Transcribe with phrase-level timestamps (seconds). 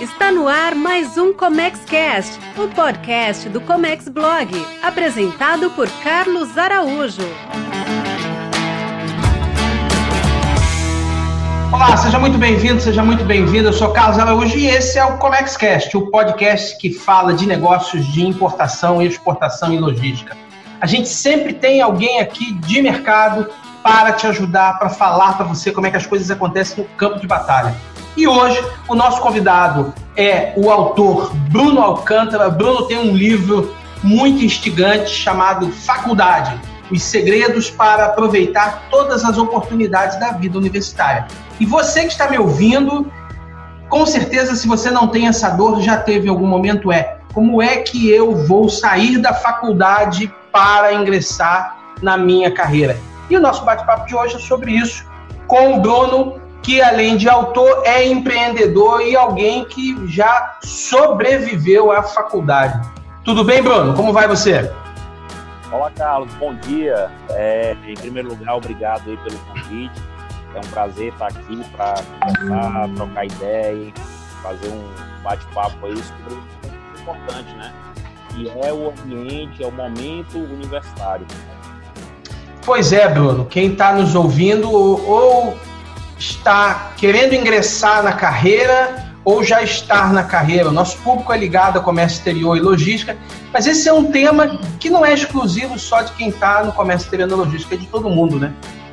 [0.00, 4.50] Está no ar mais um ComexCast, o podcast do Comex Blog,
[4.82, 7.20] apresentado por Carlos Araújo.
[11.70, 13.68] Olá, seja muito bem-vindo, seja muito bem-vindo.
[13.68, 18.06] Eu sou Carlos Araújo e esse é o ComexCast, o podcast que fala de negócios
[18.06, 20.34] de importação, exportação e logística.
[20.80, 23.50] A gente sempre tem alguém aqui de mercado
[23.82, 27.20] para te ajudar, para falar para você como é que as coisas acontecem no campo
[27.20, 27.76] de batalha.
[28.16, 32.50] E hoje o nosso convidado é o autor Bruno Alcântara.
[32.50, 36.58] Bruno tem um livro muito instigante chamado Faculdade:
[36.90, 41.26] Os Segredos para Aproveitar Todas as Oportunidades da Vida Universitária.
[41.58, 43.10] E você que está me ouvindo,
[43.88, 47.62] com certeza, se você não tem essa dor, já teve em algum momento, é como
[47.62, 52.98] é que eu vou sair da faculdade para ingressar na minha carreira?
[53.28, 55.04] E o nosso bate-papo de hoje é sobre isso,
[55.46, 62.02] com o Bruno, que além de autor, é empreendedor e alguém que já sobreviveu à
[62.02, 62.88] faculdade.
[63.24, 63.94] Tudo bem, Bruno?
[63.94, 64.70] Como vai você?
[65.72, 66.32] Olá, Carlos.
[66.34, 67.10] Bom dia.
[67.30, 70.02] É, em primeiro lugar, obrigado aí pelo convite.
[70.54, 73.92] É um prazer estar aqui para conversar, trocar ideia,
[74.42, 77.72] fazer um bate-papo aí sobre um muito importante, né?
[78.30, 81.26] Que é o ambiente, é o momento universitário.
[82.64, 83.44] Pois é, Bruno.
[83.46, 85.56] Quem está nos ouvindo ou
[86.20, 90.68] está querendo ingressar na carreira ou já estar na carreira.
[90.68, 93.16] O nosso público é ligado a comércio exterior e logística,
[93.52, 97.06] mas esse é um tema que não é exclusivo só de quem está no comércio
[97.06, 98.52] exterior e logística, é de todo mundo, né?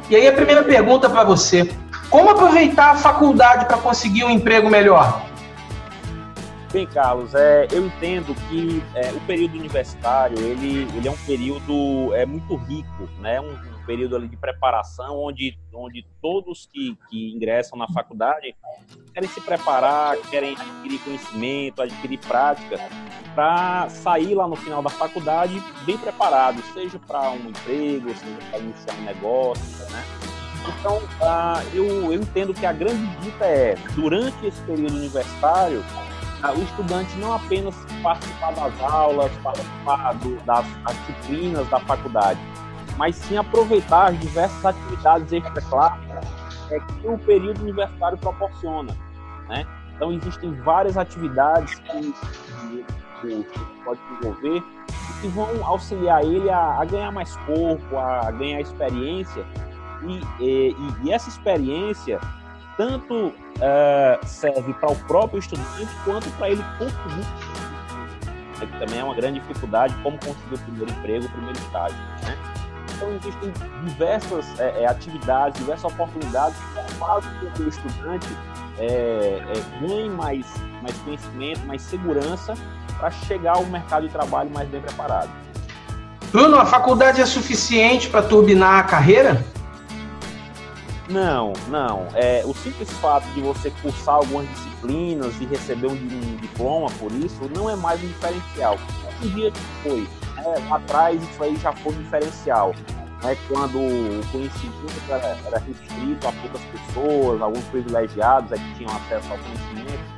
[0.10, 1.70] E aí a primeira pergunta para você:
[2.10, 5.22] como aproveitar a faculdade para conseguir um emprego melhor?
[6.72, 12.14] Bem, Carlos, é, eu entendo que é, o período universitário ele, ele é um período
[12.14, 13.40] é, muito rico, né?
[13.40, 18.54] Um, período ali de preparação onde, onde todos que, que ingressam na faculdade
[19.14, 22.78] querem se preparar, querem adquirir conhecimento, adquirir prática
[23.34, 28.60] para sair lá no final da faculdade bem preparado, seja para um emprego, seja para
[28.60, 30.04] iniciar um negócio, né?
[30.80, 35.84] Então, uh, eu, eu entendo que a grande dica é, durante esse período universitário,
[36.44, 40.66] ah, o estudante não apenas participar das aulas, participar do, das
[41.08, 42.40] disciplinas da faculdade,
[42.98, 46.02] mas sim aproveitar as diversas atividades extraclassas
[46.72, 48.96] é, que o período universitário proporciona.
[49.48, 49.66] Né?
[49.96, 52.14] Então, existem várias atividades que,
[53.22, 58.30] que, que pode desenvolver e que vão auxiliar ele a, a, ganhar mais corpo, a
[58.32, 59.46] ganhar experiência.
[60.04, 62.20] E, e, e essa experiência
[62.78, 67.26] tanto uh, serve para o próprio estudante quanto para ele conseguir.
[68.62, 71.98] É que também é uma grande dificuldade como conseguir o primeiro emprego, o primeiro estágio.
[72.24, 72.67] Né?
[72.98, 73.54] Então existem
[73.86, 78.28] diversas é, atividades, diversas oportunidades que fazem com que o estudante
[78.80, 80.46] é, é, ganhe mais,
[80.82, 82.56] mais conhecimento, mais segurança
[82.98, 85.30] para chegar ao mercado de trabalho mais bem preparado.
[86.32, 89.46] Bruno, a faculdade é suficiente para turbinar a carreira?
[91.08, 92.08] Não, não.
[92.16, 97.12] É, o simples fato de você cursar algumas disciplinas e receber um, um diploma por
[97.12, 98.78] isso não é mais um diferencial.
[99.24, 99.54] Um dia
[99.84, 100.08] foi.
[100.38, 100.68] Né?
[100.72, 102.74] Atrás isso aí já foi um diferencial.
[103.24, 103.38] Né?
[103.48, 109.32] Quando o conhecimento era, era restrito a poucas pessoas, alguns privilegiados é que tinham acesso
[109.32, 110.18] ao conhecimento.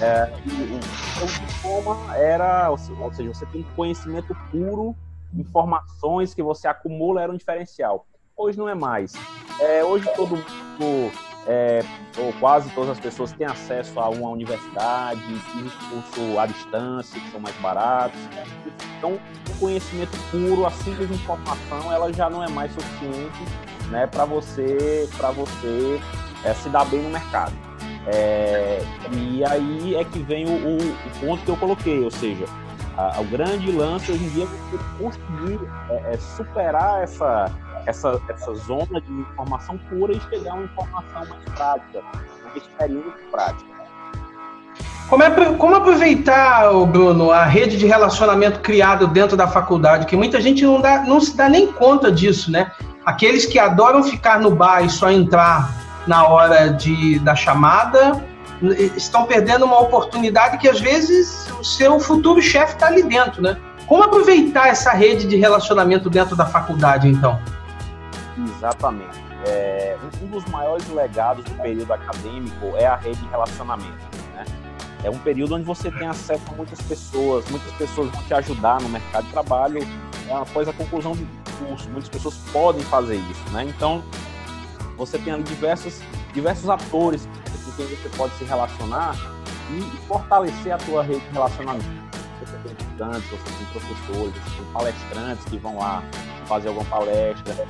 [0.00, 4.94] É, e o, o diploma era, ou seja, você tem conhecimento puro,
[5.32, 8.06] informações que você acumula era um diferencial.
[8.36, 9.12] Hoje não é mais.
[9.60, 11.12] É, hoje todo mundo,
[11.46, 11.82] é,
[12.16, 15.20] ou quase todas as pessoas têm acesso a uma universidade,
[15.56, 18.18] existe curso à distância, que são mais baratos.
[18.98, 19.18] Então,
[19.50, 23.44] o conhecimento puro, a simples informação, ela já não é mais suficiente
[23.90, 26.00] né, para você, pra você
[26.44, 27.52] é, se dar bem no mercado.
[28.06, 32.44] É, e aí é que vem o, o, o, ponto que eu coloquei, ou seja,
[32.98, 37.50] a, o grande lance hoje em dia é você conseguir é, é superar essa,
[37.86, 42.02] essa, essa zona de informação pura e chegar a uma informação mais prática,
[42.44, 43.74] uma experiência prática.
[45.08, 50.40] Como, é, como aproveitar, Bruno, a rede de relacionamento criado dentro da faculdade, que muita
[50.40, 52.70] gente não, dá, não se dá nem conta disso, né?
[53.04, 55.70] Aqueles que adoram ficar no bar e só entrar
[56.06, 58.24] na hora de, da chamada
[58.96, 63.58] estão perdendo uma oportunidade que às vezes o seu futuro chefe está ali dentro, né?
[63.86, 67.38] Como aproveitar essa rede de relacionamento dentro da faculdade, então?
[68.38, 69.22] Exatamente.
[69.46, 73.98] É, um dos maiores legados do período acadêmico é a rede de relacionamento.
[74.34, 74.44] Né?
[75.04, 78.80] É um período onde você tem acesso a muitas pessoas, muitas pessoas vão te ajudar
[78.80, 79.78] no mercado de trabalho
[80.28, 81.26] é, após a conclusão do
[81.58, 81.88] curso.
[81.90, 83.50] Muitas pessoas podem fazer isso.
[83.52, 83.64] Né?
[83.64, 84.02] Então,
[84.96, 86.00] você tem diversos,
[86.32, 87.28] diversos atores
[87.64, 89.16] com quem você pode se relacionar
[89.70, 92.04] e fortalecer a tua rede de relacionamento.
[92.40, 96.02] Você tem estudantes, você tem professores, você tem palestrantes que vão lá
[96.46, 97.66] fazer alguma palestra.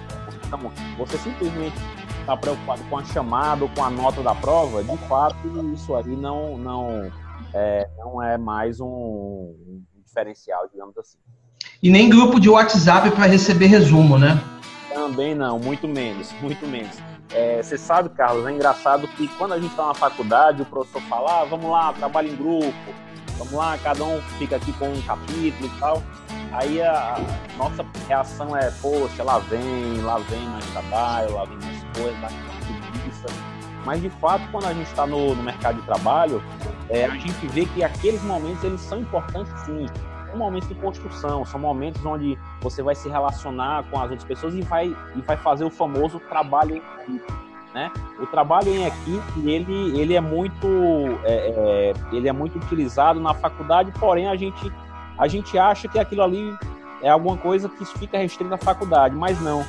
[0.99, 1.77] Você simplesmente
[2.21, 5.37] está preocupado com a chamada ou com a nota da prova, de fato,
[5.75, 7.13] isso aí não, não,
[7.53, 11.19] é, não é mais um, um diferencial, digamos assim.
[11.83, 14.41] E nem grupo de WhatsApp para receber resumo, né?
[14.93, 16.97] Também não, muito menos, muito menos.
[17.33, 21.03] É, você sabe, Carlos, é engraçado que quando a gente está na faculdade, o professor
[21.03, 22.73] fala, ah, vamos lá, trabalho em grupo,
[23.37, 26.03] vamos lá, cada um fica aqui com um capítulo e tal.
[26.55, 27.17] Aí a,
[27.57, 32.35] nossa reação é, poxa, lá vem, lá vem mais trabalho, lá vem mais coisa, mais
[32.35, 33.27] preguiça.
[33.85, 36.41] Mas de fato, quando a gente está no, no, mercado de trabalho,
[36.89, 39.87] é, a gente vê que aqueles momentos eles são importantes sim.
[40.27, 44.55] São momentos de construção, são momentos onde você vai se relacionar com as outras pessoas
[44.55, 47.33] e vai, e vai fazer o famoso trabalho em equipe.
[47.75, 47.91] Né?
[48.21, 50.69] O trabalho em equipe ele, ele é muito
[51.25, 54.73] é, é, ele é muito utilizado na faculdade, porém a gente
[55.19, 56.57] a gente acha que aquilo ali
[57.03, 59.65] é alguma coisa que fica restrito à faculdade, mas não.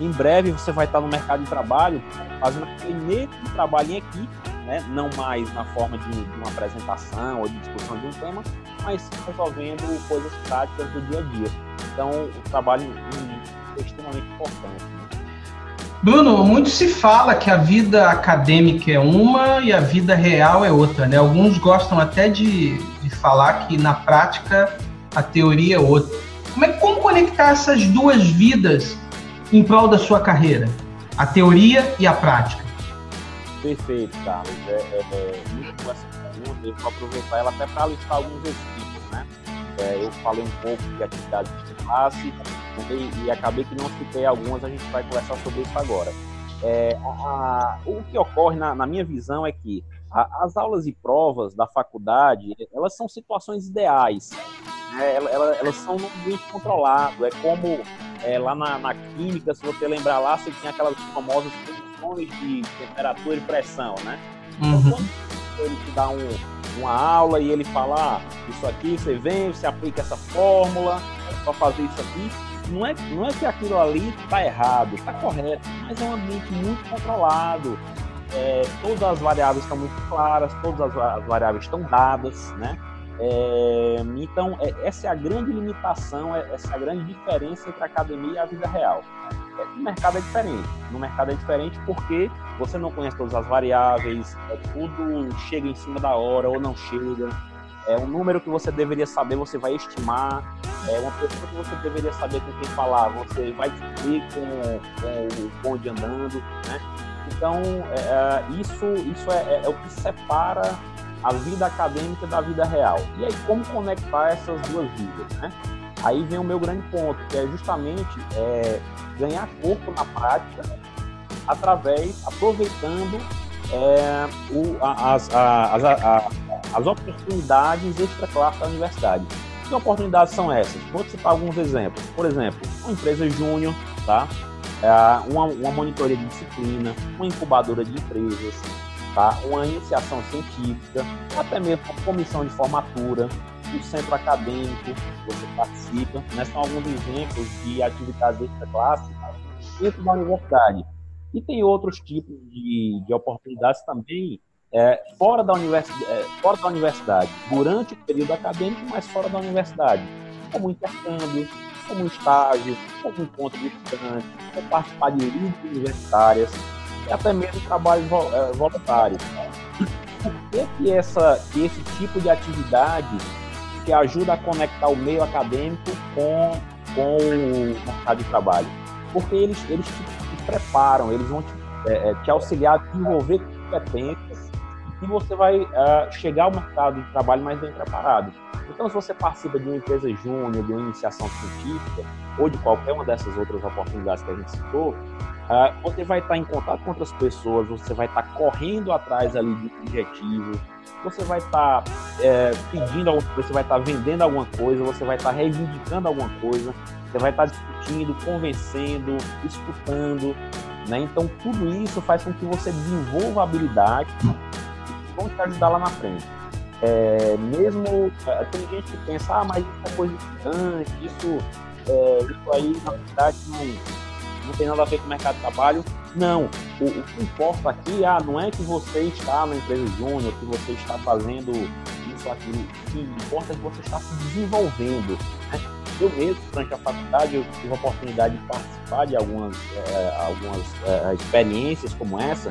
[0.00, 2.02] Em breve você vai estar no mercado de trabalho
[2.40, 4.28] fazendo aquele mesmo trabalho em equipe,
[4.64, 4.84] né?
[4.90, 8.42] não mais na forma de, uma apresentação ou de discussão de um tema,
[8.84, 11.48] mas resolvendo coisas práticas do dia a dia.
[11.92, 12.84] Então, o trabalho
[13.76, 14.84] é extremamente importante.
[14.84, 15.08] Né?
[16.00, 20.70] Bruno, muito se fala que a vida acadêmica é uma e a vida real é
[20.70, 21.16] outra, né?
[21.16, 24.76] Alguns gostam até de, de falar que na prática
[25.18, 26.16] a teoria é outra.
[26.52, 28.96] Como é como conectar essas duas vidas
[29.52, 30.68] em prol da sua carreira?
[31.16, 32.64] A teoria e a prática.
[33.60, 34.54] Perfeito, Carlos.
[34.68, 36.66] É, é, é muito boa essa pergunta.
[36.66, 39.26] Eu vou aproveitar ela até para listar alguns exemplos, né?
[39.78, 42.32] É, eu falei um pouco de atividades de classe
[42.90, 46.12] e, e, acabei que não citei algumas, a gente vai conversar sobre isso agora.
[46.62, 50.86] É, a, a, o que ocorre na, na, minha visão é que a, as aulas
[50.86, 54.30] e provas da faculdade, elas são situações ideais,
[54.92, 55.16] né?
[55.16, 57.80] elas, elas, são num ambiente controlado, é como
[58.22, 61.52] é, lá na, na, química, se você lembrar lá, você tinha aquelas famosas
[62.00, 64.18] condições de temperatura e pressão, né?
[64.58, 64.90] Então, uhum.
[64.90, 65.08] quando
[65.60, 66.28] ele te dá um,
[66.78, 71.00] uma aula e ele fala, ah, isso aqui, você vem, você aplica essa fórmula,
[71.30, 72.30] é só fazer isso aqui.
[72.70, 76.52] Não é, não é que aquilo ali está errado, está correto, mas é um ambiente
[76.52, 77.78] muito controlado.
[78.34, 82.78] É, todas as variáveis estão muito claras, todas as, as variáveis estão dadas, né?
[83.20, 87.82] É, então, é, essa é a grande limitação, é, essa é a grande diferença entre
[87.82, 89.02] a academia e a vida real.
[89.58, 90.68] É, no mercado é diferente.
[90.92, 95.74] No mercado é diferente porque você não conhece todas as variáveis, é, tudo chega em
[95.74, 97.28] cima da hora ou não chega.
[97.88, 100.44] É um número que você deveria saber, você vai estimar.
[100.88, 105.50] É uma pessoa que você deveria saber com quem falar, você vai descobrir com, o
[105.62, 106.80] bonde andando, né?
[107.34, 110.78] Então, é, isso, isso é o que separa
[111.22, 112.98] a vida acadêmica da vida real.
[113.18, 115.52] E aí, como conectar essas duas vidas, né?
[116.04, 118.80] Aí vem o meu grande ponto, que é justamente é,
[119.18, 120.62] ganhar corpo na prática
[121.46, 123.20] através, aproveitando
[123.72, 126.24] é, o, as, as, as,
[126.72, 129.26] as oportunidades extra-classe da universidade.
[129.66, 130.80] Que oportunidades são essas?
[130.92, 132.02] Vou citar alguns exemplos.
[132.14, 133.74] Por exemplo, uma empresa júnior,
[134.06, 134.28] tá?
[134.82, 138.54] É, uma, uma monitoria de disciplina, uma incubadora de empresas,
[139.14, 139.38] tá?
[139.44, 141.04] uma iniciação científica,
[141.36, 143.28] até mesmo uma comissão de formatura,
[143.74, 144.94] um centro acadêmico,
[145.26, 146.20] você participa.
[146.34, 146.44] Né?
[146.44, 149.10] São alguns exemplos de atividades extra-classe
[149.80, 150.84] dentro da universidade.
[151.34, 154.40] E tem outros tipos de, de oportunidades também
[154.72, 159.38] é, fora, da universidade, é, fora da universidade, durante o período acadêmico, mas fora da
[159.38, 160.02] universidade,
[160.52, 161.48] como intercâmbio,
[161.86, 165.26] como estágio, como encontro de estudantes, como participar de
[165.66, 166.50] universitárias,
[167.08, 169.16] e até mesmo trabalho é, voluntário.
[170.22, 173.16] Por que, que, essa, que esse tipo de atividade
[173.84, 176.52] que ajuda a conectar o meio acadêmico com,
[176.94, 178.66] com o mercado de trabalho?
[179.12, 181.52] Porque eles, eles te, te preparam, eles vão te,
[181.86, 184.50] é, é te, auxiliar a desenvolver competências
[185.00, 188.32] e você vai uh, chegar ao mercado de trabalho mais bem preparado.
[188.68, 192.02] Então, se você participa de uma empresa júnior, de uma iniciação científica,
[192.38, 194.94] ou de qualquer uma dessas outras oportunidades que a gente citou,
[195.48, 199.54] Uh, você vai estar em contato com outras pessoas, você vai estar correndo atrás ali
[199.54, 200.58] de objetivos,
[201.02, 201.84] você vai estar
[202.20, 206.28] é, pedindo alguma coisa, você vai estar vendendo alguma coisa, você vai estar reivindicando alguma
[206.40, 206.74] coisa,
[207.10, 210.36] você vai estar discutindo, convencendo, escutando,
[210.86, 210.98] né?
[210.98, 215.86] Então tudo isso faz com que você desenvolva habilidades que vão te ajudar lá na
[215.86, 216.26] frente.
[216.82, 221.38] É, mesmo é, tem gente que pensa, ah, mas isso é coisa distante, isso,
[221.88, 224.07] é, isso aí na verdade não
[224.48, 225.84] não tem nada a ver com o mercado de trabalho.
[226.16, 226.48] Não,
[226.80, 230.46] o, o, que importa aqui ah, não é que você está na empresa júnior, que
[230.46, 231.52] você está fazendo
[232.14, 232.58] isso, aquilo.
[232.58, 235.18] O que importa é que você está se desenvolvendo.
[235.52, 235.60] Né?
[236.00, 240.64] Eu mesmo, durante a faculdade, eu tive a oportunidade de participar de algumas, é, algumas
[240.84, 242.50] é, experiências como essa,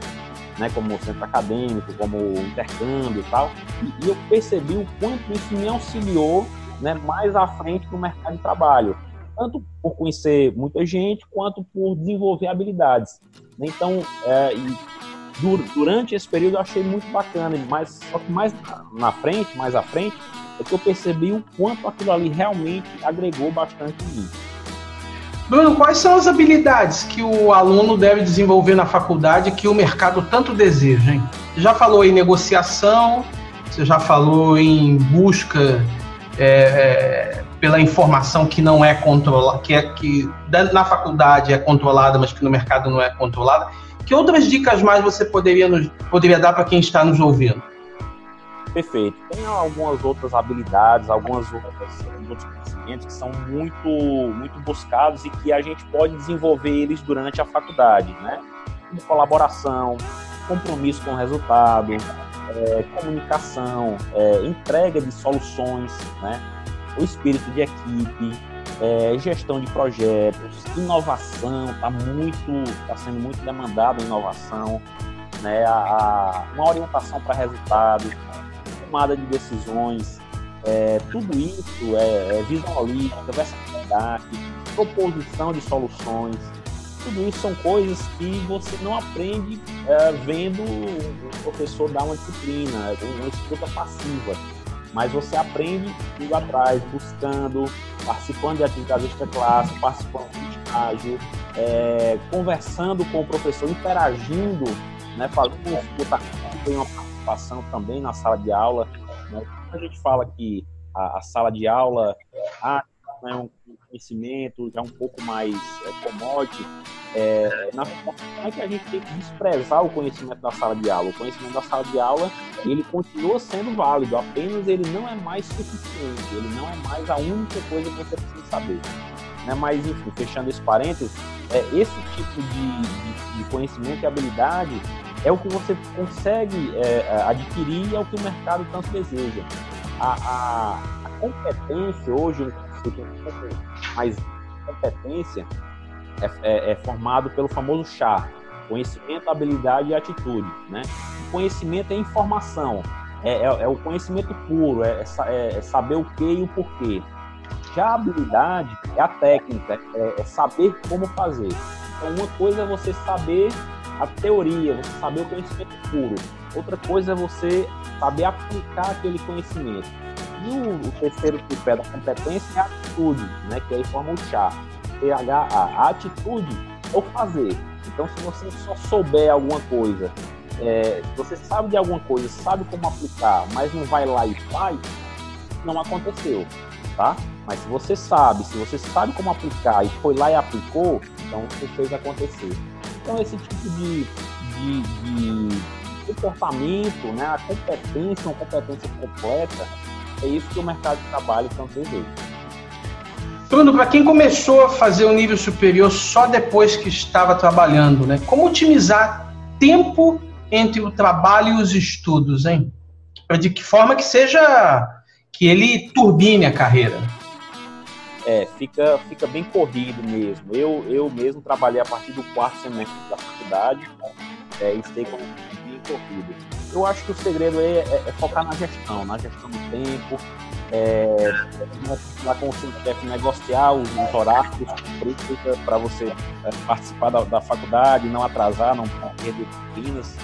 [0.57, 3.49] né, como centro acadêmico, como intercâmbio e tal,
[3.81, 6.45] e, e eu percebi o quanto isso me auxiliou
[6.81, 8.97] né, mais à frente no mercado de trabalho,
[9.37, 13.21] tanto por conhecer muita gente, quanto por desenvolver habilidades.
[13.59, 14.51] Então, é,
[15.75, 18.53] durante esse período eu achei muito bacana, mas só que mais
[18.93, 20.15] na frente, mais à frente,
[20.59, 24.29] é que eu percebi o quanto aquilo ali realmente agregou bastante em mim.
[25.47, 30.21] Bruno, quais são as habilidades que o aluno deve desenvolver na faculdade que o mercado
[30.29, 31.13] tanto deseja?
[31.13, 31.23] Hein?
[31.53, 33.23] Você já falou em negociação,
[33.65, 35.85] você já falou em busca
[36.37, 40.29] é, é, pela informação que não é controlada, que, é, que
[40.71, 43.67] na faculdade é controlada, mas que no mercado não é controlada.
[44.05, 47.61] Que outras dicas mais você poderia, nos, poderia dar para quem está nos ouvindo?
[48.73, 49.17] Perfeito.
[49.31, 55.51] Tem algumas outras habilidades, algumas outras, outros conhecimentos que são muito, muito buscados e que
[55.51, 58.39] a gente pode desenvolver eles durante a faculdade, né?
[58.89, 59.97] Como colaboração,
[60.47, 66.39] compromisso com o resultado, é, comunicação, é, entrega de soluções, né?
[66.97, 68.37] O espírito de equipe,
[68.81, 74.81] é, gestão de projetos, inovação, está muito, está sendo muito demandada a inovação,
[75.41, 75.65] né?
[75.65, 78.11] a, a uma orientação para resultados,
[78.85, 80.19] tomada de decisões,
[80.65, 82.87] é, tudo isso é, é visão
[83.31, 84.25] versatilidade,
[84.75, 86.37] proposição de soluções,
[87.03, 92.93] tudo isso são coisas que você não aprende é, vendo o professor dar uma disciplina,
[93.01, 94.56] uma escuta passiva.
[94.93, 97.65] Mas você aprende indo atrás, buscando,
[98.05, 101.19] participando de atividades extra-classe, participando de estágio,
[101.55, 104.65] é, conversando com o professor, interagindo,
[105.17, 106.19] né, fazendo uma escuta,
[106.63, 108.87] tem uma participação também na sala de aula.
[109.31, 109.41] Né?
[109.71, 110.65] A gente fala que
[110.95, 112.15] a, a sala de aula,
[112.61, 112.83] ah,
[113.23, 113.49] né, um
[113.87, 116.07] conhecimento já um pouco mais é,
[117.17, 120.87] é, na verdade, é que a gente tem que desprezar o conhecimento da sala de
[120.87, 121.09] aula.
[121.09, 122.29] O conhecimento da sala de aula,
[122.63, 127.17] ele continua sendo válido, apenas ele não é mais suficiente, ele não é mais a
[127.17, 128.79] única coisa que você precisa saber.
[129.47, 129.55] Né?
[129.55, 131.11] Mas, enfim, fechando esse parênteses,
[131.51, 134.79] é, esse tipo de, de, de conhecimento e habilidade
[135.25, 139.41] é o que você consegue é, adquirir e é o que o mercado tanto deseja.
[139.99, 142.53] A, a, a competência hoje,
[143.95, 144.15] mais
[144.67, 145.47] competência,
[146.21, 148.27] é, é, é formado pelo famoso chá,
[148.67, 150.47] conhecimento, habilidade e atitude.
[150.69, 150.81] Né?
[151.31, 152.83] Conhecimento é informação,
[153.23, 157.01] é, é, é o conhecimento puro, é, é, é, saber o que e o porquê.
[157.75, 161.49] Já a habilidade é a técnica, é, saber como fazer.
[161.97, 163.49] Então, uma coisa é você saber
[163.99, 166.15] a teoria, você saber o conhecimento puro.
[166.55, 167.67] Outra coisa é você
[167.99, 169.87] saber aplicar aquele conhecimento.
[170.45, 174.51] E o, terceiro tripé da competência é a atitude, né, que aí forma o chá.
[174.99, 175.47] THA.
[175.51, 176.57] A atitude
[176.93, 177.57] é o fazer.
[177.87, 180.11] Então, se você só souber alguma coisa,
[180.59, 184.77] é, você sabe de alguma coisa, sabe como aplicar, mas não vai lá e faz,
[185.63, 186.45] não aconteceu,
[186.95, 187.15] tá?
[187.45, 191.43] Mas se você sabe, se você sabe como aplicar e foi lá e aplicou, então
[191.49, 192.51] você fez acontecer.
[193.01, 199.67] Então, esse tipo de, de, de comportamento, né, a competência, uma competência completa,
[200.23, 202.05] é isso que o mercado de trabalho tanto deseja.
[203.49, 208.19] Bruno, para quem começou a fazer o nível superior só depois que estava trabalhando, né?
[208.25, 212.71] Como otimizar tempo entre o trabalho e os estudos, hein?
[213.39, 214.87] De que forma que seja
[215.31, 216.97] que ele turbine a carreira.
[218.25, 220.53] É, fica, fica bem corrido mesmo.
[220.53, 223.89] Eu, eu mesmo trabalhei a partir do quarto semestre da faculdade
[224.59, 225.23] é, e como
[225.63, 226.35] bem corrido.
[226.73, 230.17] Eu acho que o segredo é, é, é focar na gestão, na gestão do tempo,
[230.71, 231.33] é,
[232.23, 234.55] lá com o CENTEF negociar os, os horários
[235.65, 238.87] para você é, participar da, da, faculdade, não atrasar, não
[239.21, 240.17] perder disciplinas,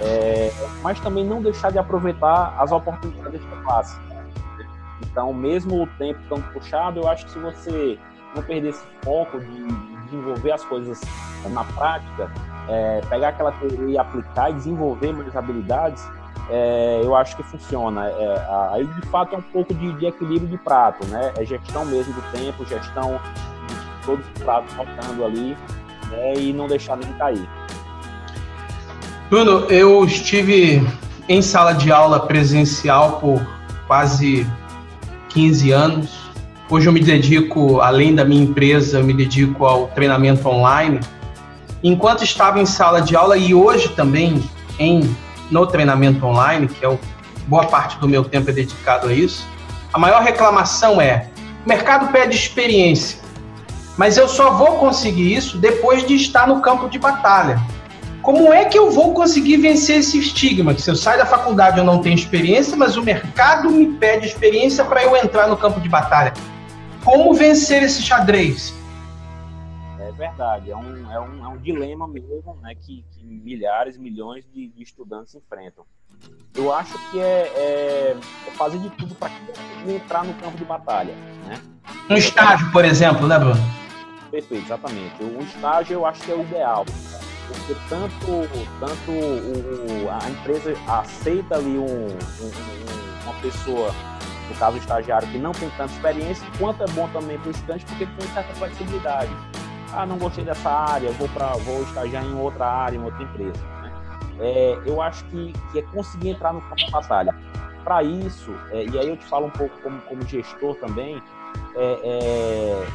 [0.00, 3.96] é, mas também não deixar de aproveitar as oportunidades da classe.
[5.02, 7.98] Então, mesmo o tempo tão puxado, eu acho que se você
[8.34, 11.00] não perder esse foco de, de desenvolver as coisas
[11.50, 12.30] na prática,
[12.68, 16.04] é, pegar aquela teoria e aplicar e desenvolver mais habilidades,
[16.50, 18.06] é, eu acho que funciona.
[18.06, 21.32] É, aí, de fato, é um pouco de, de, equilíbrio de prato, né?
[21.38, 23.20] É gestão mesmo do tempo, gestão
[23.66, 25.56] de todos os pratos faltando ali
[26.10, 26.34] né?
[26.36, 27.48] e não deixar nem cair.
[29.30, 30.86] Bruno, eu estive
[31.28, 33.44] em sala de aula presencial por
[33.86, 34.46] quase
[35.30, 36.24] 15 anos.
[36.68, 41.00] Hoje eu me dedico, além da minha empresa, eu me dedico ao treinamento online.
[41.82, 44.42] enquanto estava em sala de aula e hoje também
[44.78, 45.14] em
[45.50, 46.98] no treinamento online, que é o,
[47.46, 49.46] boa parte do meu tempo é dedicado a isso,
[49.92, 51.28] a maior reclamação é:
[51.64, 53.18] o mercado pede experiência,
[53.96, 57.60] mas eu só vou conseguir isso depois de estar no campo de batalha.
[58.22, 60.72] Como é que eu vou conseguir vencer esse estigma?
[60.72, 64.26] Que se eu saio da faculdade eu não tenho experiência, mas o mercado me pede
[64.26, 66.32] experiência para eu entrar no campo de batalha.
[67.04, 68.72] Como vencer esse xadrez?
[70.16, 74.68] Verdade, é um, é um, é um dilema mesmo né, que, que milhares, milhões de,
[74.68, 75.84] de, estudantes enfrentam.
[76.54, 78.16] Eu acho que é, é,
[78.46, 79.30] é fazer de tudo para
[79.86, 81.14] entrar no campo de batalha.
[81.46, 81.60] Né?
[82.08, 83.60] Um estágio, por exemplo, né, Bruno?
[84.30, 85.22] Perfeito, exatamente.
[85.22, 86.84] O estágio eu acho que é o ideal
[87.46, 88.48] porque tanto,
[88.80, 93.94] tanto o, a empresa aceita ali um, um, uma pessoa,
[94.48, 97.50] no caso o estagiário, que não tem tanta experiência, quanto é bom também para o
[97.50, 99.30] estudante, porque tem certa flexibilidade.
[99.96, 103.62] Ah, não gostei dessa área, vou, pra, vou estagiar em outra área, em outra empresa.
[103.82, 103.92] Né?
[104.40, 107.34] É, eu acho que, que é conseguir entrar no campo de batalha.
[107.84, 111.22] Para isso, é, e aí eu te falo um pouco como, como gestor também,
[111.76, 112.86] é, é,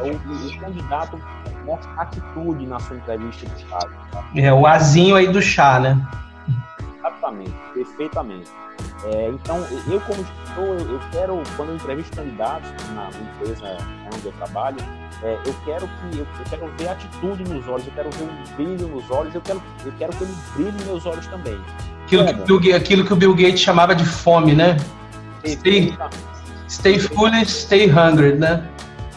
[0.00, 1.18] é o, o candidato
[1.64, 3.92] mostra atitude na sua entrevista de Estado.
[4.36, 5.96] É o azinho aí do chá, né?
[6.98, 8.50] Exatamente, perfeitamente.
[9.04, 13.78] É, então, eu como gestor, eu, eu, quero, quando eu entrevisto candidatos na empresa
[14.12, 14.76] onde eu trabalho,
[15.24, 18.56] é, eu quero que eu, eu, quero ver atitude nos olhos, eu quero ver um
[18.56, 21.60] brilho nos olhos, eu quero, eu quero que ele brilhe nos meus olhos também.
[22.04, 24.76] Aquilo que, Bill, aquilo que o Bill Gates chamava de fome, né?
[25.46, 25.96] Stay,
[26.68, 28.68] stay foolish, stay hungry, né?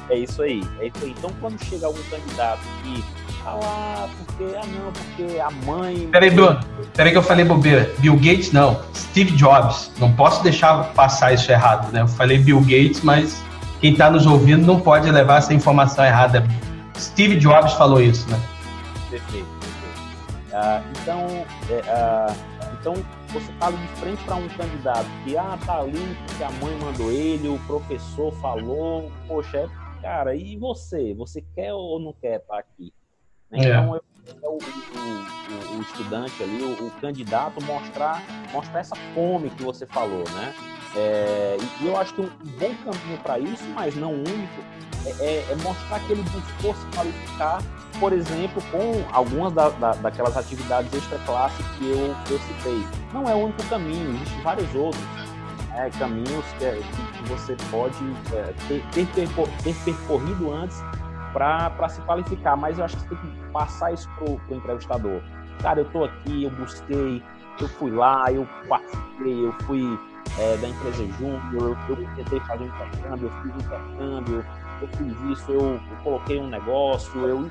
[0.10, 1.16] É isso aí, é isso aí.
[1.18, 3.04] Então quando chega algum candidato que
[3.44, 6.08] fala, ah, porque, ah não, porque a mãe.
[6.12, 6.60] Peraí, Bruno,
[6.94, 7.92] peraí que eu falei bobeira.
[7.98, 9.92] Bill Gates não, Steve Jobs.
[9.98, 12.02] Não posso deixar passar isso errado, né?
[12.02, 13.44] Eu falei Bill Gates, mas
[13.80, 16.44] quem está nos ouvindo não pode levar essa informação errada.
[16.98, 18.40] Steve Jobs falou isso, né?
[19.10, 19.86] Perfeito, perfeito.
[20.52, 21.28] Uh, então,
[21.70, 22.36] é, uh,
[22.80, 22.94] então
[23.30, 27.12] você está de frente para um candidato que ah, tá ali porque a mãe mandou
[27.12, 29.70] ele, o professor falou, poxa, é
[30.02, 31.14] cara, e você?
[31.16, 32.94] Você quer ou não quer estar aqui?
[33.50, 33.66] Né?
[33.66, 33.70] É.
[33.70, 34.48] Então, é.
[34.48, 38.22] o, o, o, o, estudante ali, o, candidato, mostrar,
[38.54, 40.54] mostrar essa fome que você falou, né?
[40.96, 42.30] É, e eu acho que um
[42.60, 44.62] bom caminho para isso, mas não único,
[45.06, 47.62] é, é, é, mostrar que ele buscou se qualificar,
[48.00, 52.88] por exemplo, com algumas da, da, daquelas atividades extra-classe que eu, que eu citei.
[53.14, 55.04] Não é o único caminho, existem vários outros
[55.76, 58.04] é, caminhos que, que, você pode
[58.34, 59.08] é, ter, ter,
[59.64, 60.82] ter, percorrido antes
[61.34, 65.22] para se qualificar, mas eu acho que você tem que passar isso para o entrevistador.
[65.62, 67.22] Cara, eu estou aqui, eu busquei,
[67.60, 70.00] eu fui lá, eu participei, eu fui
[70.38, 74.46] é, da empresa Júnior, eu, tentei fazer um intercâmbio, eu fiz um intercâmbio,
[74.82, 77.50] eu fiz isso, eu, eu coloquei um negócio, eu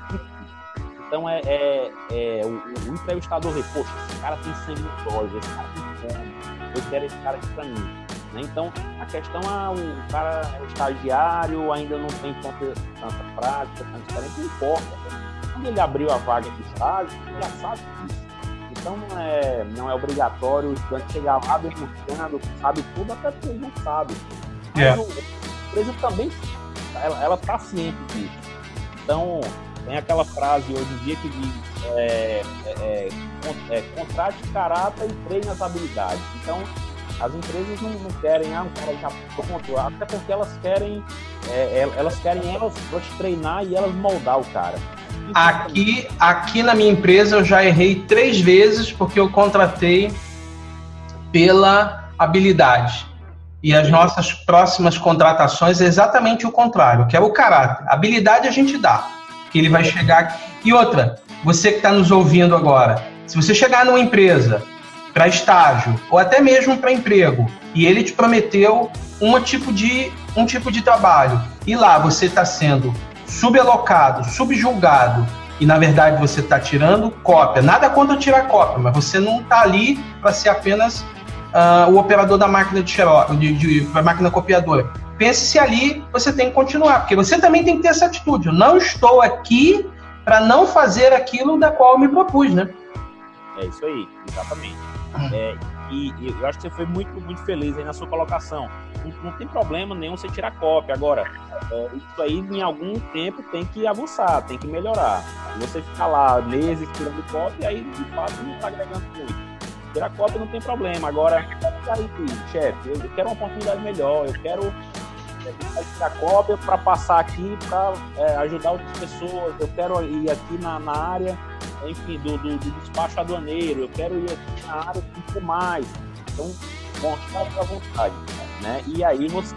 [1.07, 5.33] então é, é, é o, o, entrevistador vê, poxa, esse cara tem sangue nos olhos,
[5.35, 6.35] esse cara tem fome,
[6.75, 8.05] eu quero esse cara aqui para mim.
[8.33, 8.41] Né?
[8.41, 13.97] Então, a questão é o cara é estagiário, ainda não tem tanta, tanta prática, tanta
[13.99, 15.15] experiência, não importa.
[15.53, 18.24] Quando ele abriu a vaga de estágio, ele já sabe disso.
[18.85, 23.47] Então, não é, não é obrigatório o estudante chegar lá demonstrando sabe tudo, até porque
[23.47, 24.13] ele não sabe.
[24.75, 25.01] Mas yeah.
[25.01, 25.05] É.
[25.05, 26.31] a empresa também
[27.23, 28.31] ela está ciente disso.
[29.03, 29.41] Então,
[29.87, 31.51] tem aquela frase hoje em dia que diz
[31.95, 33.09] é, é,
[33.71, 36.21] é, é contrate caráter e treine as habilidades.
[36.43, 36.61] Então,
[37.19, 41.03] as empresas não, não querem, ah, um cara já pronto, até porque elas querem,
[41.49, 44.77] é, é elas querem elas, elas treinar e elas moldar o cara.
[45.33, 50.11] Aqui, aqui na minha empresa eu já errei três vezes porque eu contratei
[51.31, 53.05] pela habilidade.
[53.61, 57.85] E as nossas próximas contratações é exatamente o contrário, que é o caráter.
[57.89, 59.07] Habilidade a gente dá,
[59.51, 60.39] que ele vai chegar.
[60.63, 64.61] E outra, você que está nos ouvindo agora, se você chegar numa empresa
[65.13, 70.45] para estágio ou até mesmo para emprego e ele te prometeu um tipo de um
[70.45, 72.93] tipo de trabalho e lá você está sendo
[73.25, 75.25] subalocado, subjulgado
[75.59, 77.61] e na verdade você está tirando cópia.
[77.61, 82.37] Nada contra tirar cópia, mas você não está ali para ser apenas uh, o operador
[82.37, 84.91] da máquina de xerox, de, de, de máquina copiadora.
[85.17, 88.47] Pense se ali você tem que continuar, porque você também tem que ter essa atitude.
[88.47, 89.89] Eu não estou aqui
[90.25, 92.69] para não fazer aquilo da qual eu me propus, né?
[93.57, 94.77] É isso aí, exatamente.
[95.31, 95.55] É,
[95.91, 98.69] e, eu acho que você foi muito, muito feliz aí na sua colocação.
[99.03, 100.95] Não, não tem problema nenhum você tirar cópia.
[100.95, 101.23] Agora,
[101.71, 105.23] é, isso aí em algum tempo tem que avançar, tem que melhorar.
[105.59, 109.55] Você ficar lá meses tirando cópia, aí de fato não está agregando muito.
[109.93, 111.07] Tirar cópia não tem problema.
[111.07, 111.37] Agora,
[111.89, 112.09] aí,
[112.51, 114.63] chefe, eu quero uma oportunidade melhor, eu quero
[115.45, 120.57] é, tirar cópia para passar aqui para é, ajudar outras pessoas, eu quero ir aqui
[120.57, 121.37] na, na área
[121.89, 125.85] enfim, do, do, do, despacho aduaneiro, eu quero ir aqui na área que mais.
[126.33, 126.51] Então,
[127.01, 128.13] mostrar a vontade.
[128.61, 128.81] Né?
[128.87, 129.55] E aí você